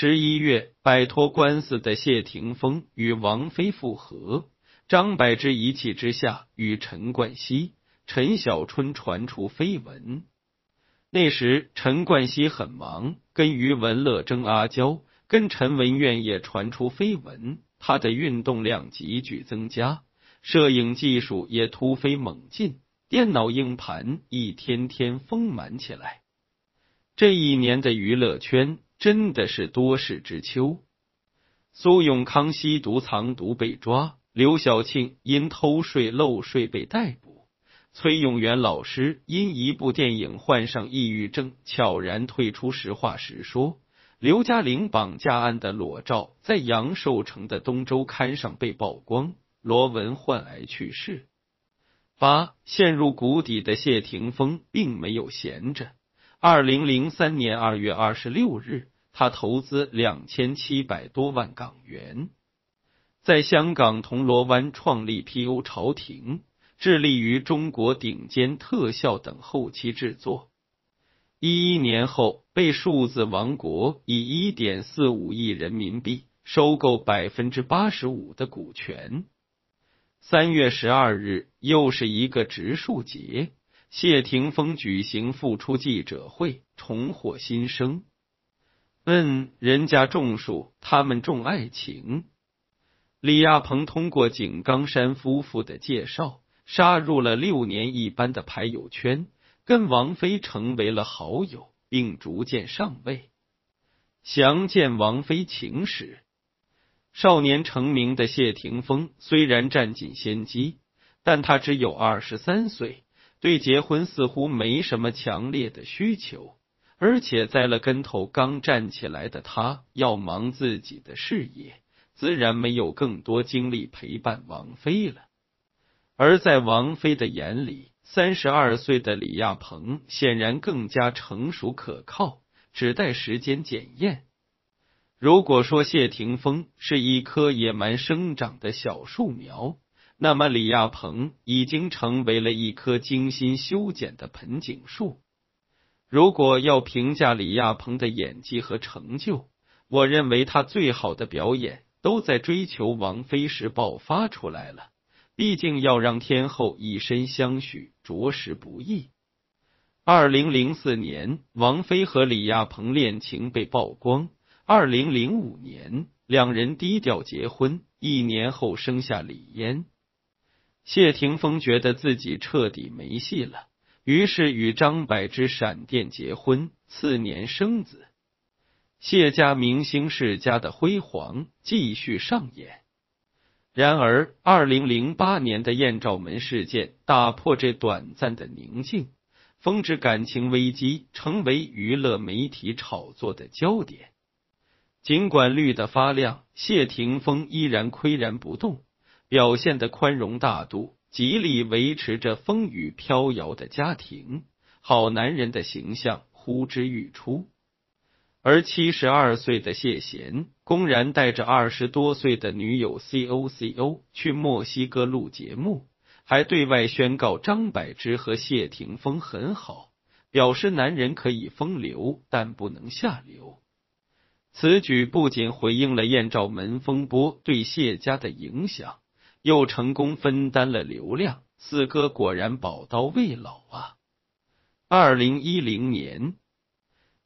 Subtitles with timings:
[0.00, 4.48] 十一月，摆脱官司的谢霆锋与王菲复合，
[4.86, 7.72] 张柏芝一气之下与陈冠希、
[8.06, 10.22] 陈小春传出绯闻。
[11.10, 20.02] 那时陈冠希很忙，跟余文乐争阿娇，跟陈文苑也传出绯闻，他的运动量急剧增加，
[20.42, 22.78] 摄影技术也突飞猛进，
[23.08, 26.20] 电脑硬盘一天天丰满起来。
[27.16, 28.78] 这一年的娱乐圈。
[28.98, 30.78] 真的是多事之秋。
[31.72, 37.46] 苏永康吸毒藏毒被抓，刘晓庆因偷税漏税被逮捕，
[37.92, 42.72] 崔永元老师因一部电影患上抑郁症，悄然退出。
[42.72, 43.78] 实话实说，
[44.18, 51.28] 刘嘉玲绑架案的裸照在杨寿成的东周刊上被曝光，罗文患癌去世。
[52.18, 55.92] 八陷入谷底的谢霆锋并没有闲着。
[56.40, 62.30] 二零零三年二月二十六日，他投资两千七百多万港元，
[63.24, 65.62] 在香港铜锣湾创立 P.O.
[65.62, 66.44] 朝廷，
[66.78, 70.48] 致力于中国顶尖特效等后期制作。
[71.40, 79.24] 一一年后，被数字王国以一点四五亿人民币收购百分之八十五的股权。
[80.20, 83.50] 三月十二日，又是一个植树节。
[83.90, 88.04] 谢霆锋举行复出记者会，重获新生。
[89.04, 92.24] 嗯，人家种树，他们种爱情。
[93.20, 99.26] 李亚鹏通过井冈山夫妇的介绍，杀入了六年一班的牌友圈，
[99.64, 103.30] 跟王菲成为了好友，并逐渐上位。
[104.22, 106.18] 详见王菲情史。
[107.14, 110.78] 少年成名的谢霆锋虽然占尽先机，
[111.24, 113.02] 但他只有二十三岁。
[113.40, 116.56] 对结婚似乎没什么强烈的需求，
[116.96, 121.80] 而且栽了跟头刚站起来的他要忙自己的事业，
[122.14, 125.22] 自然没有更多精力陪伴王菲了。
[126.16, 132.40] 而在王菲的眼里，三十二岁的李亚鹏显然更加成熟可靠，
[132.72, 134.24] 只待时间检验。
[135.20, 139.76] 如果说谢霆锋是一棵野蛮生长的小树苗。
[140.20, 145.20] 那么，李亚鹏已经成为了一棵精心修剪的盆景树。
[146.08, 149.48] 如果要评价李亚鹏的演技和成就，
[149.86, 154.90] 我认为他最好的表演都在追求王菲时爆发出来了。
[155.36, 159.10] 毕竟要让天后以身相许，着实不易。
[160.02, 164.30] 二零零四年，王菲和李亚鹏恋情被曝光。
[164.64, 169.84] 二零零五年，两人低调结婚，一年后生下李嫣。
[170.88, 173.66] 谢霆锋觉得自己彻底没戏了，
[174.04, 178.06] 于是与张柏芝闪电结婚，次年生子。
[178.98, 182.80] 谢家明星世家的辉煌继续上演。
[183.74, 189.10] 然而，二零零八年的艳照门事件打破这短暂的宁静，
[189.58, 194.08] 峰值感情危机成为娱乐媒体炒作的焦点。
[195.02, 198.82] 尽管绿的发亮，谢霆锋依然岿然不动。
[199.28, 204.44] 表现的宽容大度，极力维持着风雨飘摇的家庭，
[204.80, 207.46] 好男人的形象呼之欲出。
[208.40, 215.86] 而七十二岁的谢贤公然带着二十多岁的女友 C O C O 去墨西哥录节目，
[216.24, 219.90] 还对外宣告张柏芝和谢霆锋很好，
[220.30, 223.58] 表示男人可以风流，但不能下流。
[224.52, 228.96] 此举不仅回应了艳照门风波对谢家的影响。
[229.48, 233.96] 又成功分担了流量，四哥果然宝刀未老啊！
[234.88, 236.34] 二零一零年，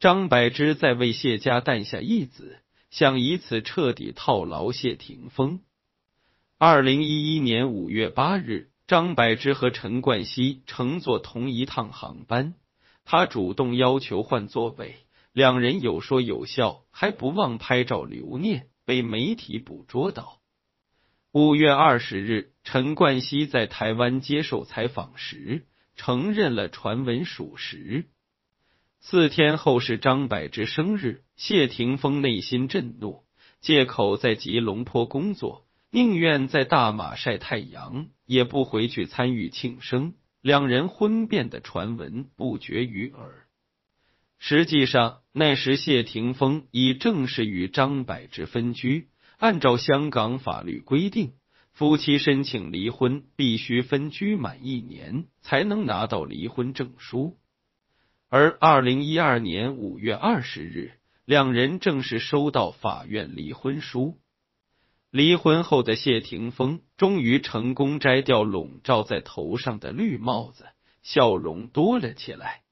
[0.00, 5.60] 张柏芝在为谢家诞下一子，想以此彻底套牢谢霆锋。
[6.56, 12.54] 二零一一年五月八日，张柏芝和陈冠希乘坐同一趟航班，
[13.04, 14.96] 他主动要求换座位，
[15.34, 20.40] 两人有说有笑，还不忘拍照留念，被媒体捕捉到。
[21.38, 28.06] 五月二十日，陈冠希在台湾接受采访时承认了传闻属实。
[29.00, 33.22] 四天后是张柏芝生日，谢霆锋内心震怒，
[33.60, 40.14] 借口在吉隆坡工作，宁愿在大马晒太阳，也不回去参与庆生。
[40.40, 43.46] 两人婚变的传闻不绝于耳。
[44.38, 49.08] 实际上，那时谢霆锋已正式与张柏芝分居。
[49.38, 51.34] 按照香港法律规定，
[51.72, 57.36] 夫妻申请离婚必须分居满一年才能拿到离婚证书。
[58.28, 60.92] 而二零一二年五月二十日，
[61.24, 64.18] 两人正式收到法院离婚书。
[65.10, 70.66] 离婚后的谢霆锋终于成功摘掉笼罩在头上的绿帽子，
[71.02, 72.62] 笑容多了起来。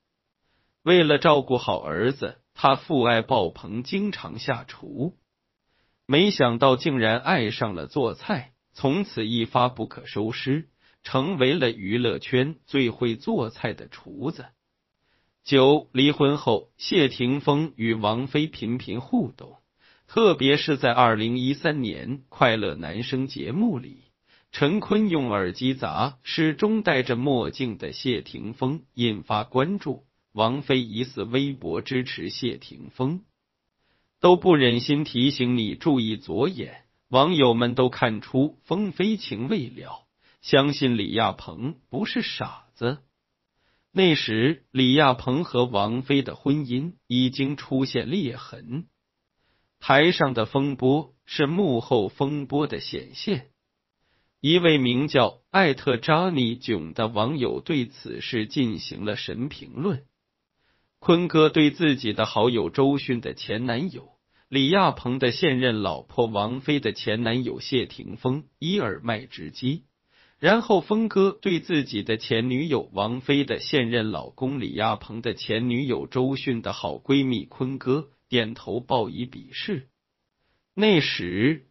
[0.82, 5.16] 为了照顾好儿子，他父爱爆棚，经常下厨。
[6.06, 10.68] 没想到竟然爱上了做菜，从此一发不可收拾，
[11.02, 14.46] 成为了娱乐圈最会做菜的厨子。
[15.44, 19.56] 九离婚后，谢霆锋与王菲频频互动。
[20.06, 24.04] 特别是在二零一三年《快乐男声》节目里，
[24.52, 30.04] 陈坤用耳机砸始终戴着墨镜的谢霆锋，引发关注。
[30.32, 33.22] 王菲疑似微博支持谢霆锋，
[34.24, 36.86] 都不忍心提醒你注意左眼。
[37.08, 40.06] 网友们都看出风飞情未了，
[40.40, 43.00] 相信李亚鹏不是傻子。
[43.92, 48.86] 那时，李亚鹏和王菲的婚姻已经出现裂痕。
[49.78, 53.50] 台上的风波是幕后风波的显现。
[54.40, 60.06] 一位名叫艾特扎尼囧的网友对此事进行了神评论：
[60.98, 64.13] 坤哥对自己的好友周迅的前男友
[64.54, 69.82] 李亚鹏的现任老婆王菲的前男友谢霆锋一耳麦直击，
[70.38, 78.10] 然后峰哥对自己的前女友王菲的现任老公李亚鹏的前女友周迅的好闺蜜坤哥。
[78.28, 79.88] 点头报以鄙视。
[80.72, 81.66] 那时，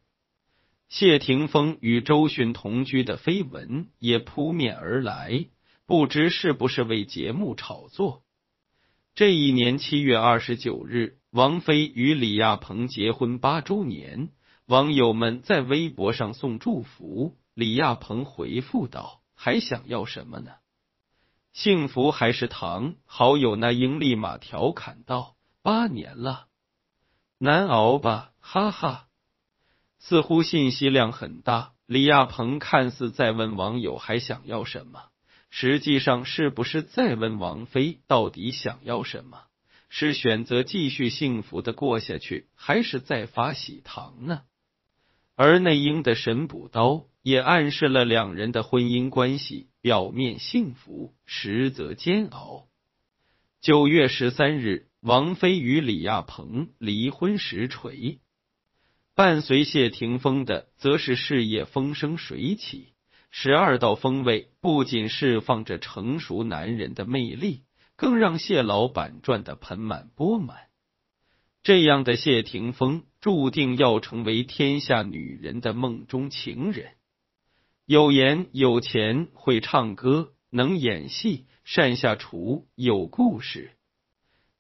[0.90, 5.46] 谢霆锋与周迅同居的绯闻也扑面而来，
[5.86, 8.24] 不知是不是为节目炒作。
[9.16, 14.30] 这一年七月二十九日，王菲与李亚鹏结婚八周年，
[14.68, 17.36] 网友们在微博上送祝福。
[17.56, 20.52] 李亚鹏回复道：“还想要什么呢？
[21.52, 25.34] 幸福还是糖？”好友那英立马调侃道
[25.64, 26.46] ：“八年了。”
[27.42, 29.08] 难熬吧，哈哈！
[29.98, 31.72] 似乎信息量很大。
[31.88, 35.06] 李亚鹏看似在问网友还想要什么，
[35.50, 39.46] 实际上是不是在问王菲到底想要什么？
[39.96, 44.42] 是选择继续幸福的过下去，还是再发喜糖呢？
[45.36, 52.68] 而内英的神补刀也暗示了两人的婚姻关系表面幸福，实则煎熬。
[53.62, 54.88] 九月十三日。
[55.02, 58.22] 王菲与李亚鹏离婚实锤，
[59.16, 62.94] 伴随谢霆锋的则是事业风生水起。
[63.30, 67.64] 十二道锋味不仅释放着成熟男人的魅力，
[68.04, 70.58] 更让谢老板赚得盆满钵满。
[71.62, 76.96] 这样的谢霆锋注定要成为天下女人的梦中情人。
[77.86, 83.72] 有颜有钱，会唱歌，能演戏，善下厨，有故事。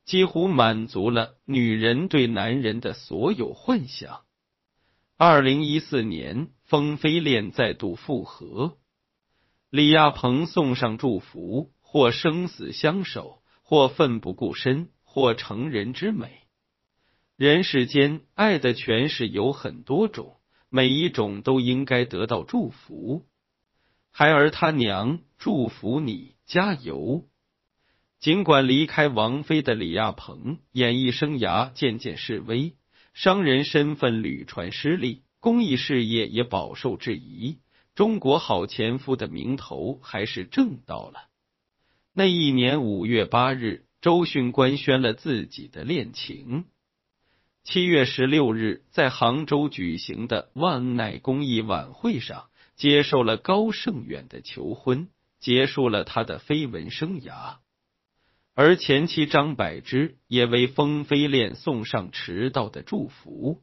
[0.05, 4.21] 几乎满足了女人对男人的所有幻想。
[5.17, 8.77] 二零一四年，风飞恋再度复合，
[9.69, 16.41] 李亚鹏送上祝福，或生死相守，或奋不顾身，或成人之美。
[17.35, 20.37] 人世间爱的诠释有很多种，
[20.69, 23.27] 每一种都应该得到祝福。
[24.09, 27.27] 孩儿他娘祝福你，加油。
[28.19, 32.73] 尽管离开王菲的李亚鹏，演艺生涯渐渐式微，
[33.13, 37.59] 商人身份屡传失利，公益事业也饱受质疑，
[37.93, 41.29] 中国好前夫的名头还是挣到了。
[42.15, 46.65] 那一年五月八日，周迅官宣了自己的恋情。
[47.63, 55.07] 七月十六日，在杭州举行的万奈公益晚会上，接受了高胜远的求婚，
[55.39, 57.55] 结束了他的绯闻生涯。
[58.53, 63.59] 而前妻张柏芝也为风飞恋送上迟到的祝福。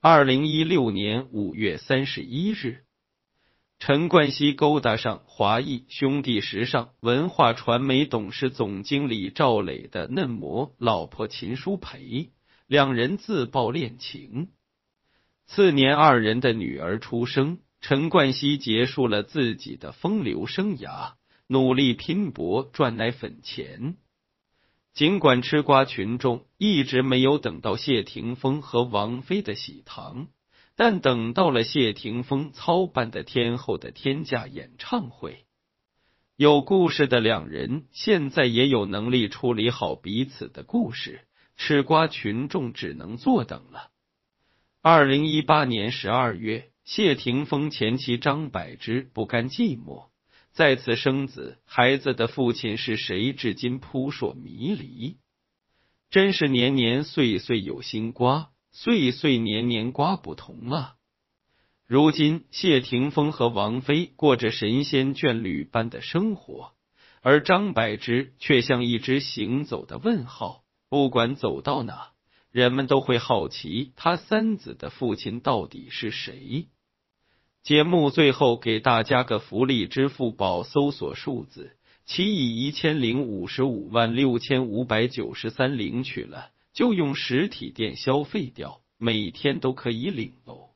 [0.00, 2.82] 二零一六年五月三十一日，
[3.84, 12.30] 陈冠希勾搭上华谊兄弟时尚文化传媒董事总经理赵磊的嫩模老婆秦舒培，
[12.68, 14.50] 两人自曝恋情。
[15.46, 21.14] 次年，二人的女儿出生，陈冠希结束了自己的风流生涯。
[21.48, 23.96] 努力拼搏赚奶粉钱，
[24.94, 30.28] 尽管吃瓜群众一直没有等到谢霆锋和王菲的喜糖，
[30.74, 35.44] 但等到了谢霆锋操办的天后的天价演唱会。
[36.36, 41.20] 有故事的两人现在也有能力处理好彼此的故事，
[41.56, 43.90] 吃瓜群众只能坐等了。
[44.80, 50.08] 二零一八年十二月，谢霆锋前妻张柏芝不甘寂寞。
[50.52, 53.32] 再次生子，孩子的父亲是谁？
[53.32, 55.16] 至今扑朔迷离。
[56.10, 60.96] 真是年年岁岁有新瓜，岁岁年年瓜不同啊！
[61.86, 66.72] 如今谢霆锋和王菲过着神仙眷侣般的生活，
[67.20, 72.12] 而张柏芝却像一只行走的问号，不管走到哪，
[72.50, 76.68] 人们都会好奇他三子的父亲到底是谁。
[77.62, 81.76] 节目最后给大家个福利：支付宝搜索数字
[82.06, 90.71] 其以一千零五十五万六千五百九十三领取了，就用实体店消费掉，每天都可以领哦。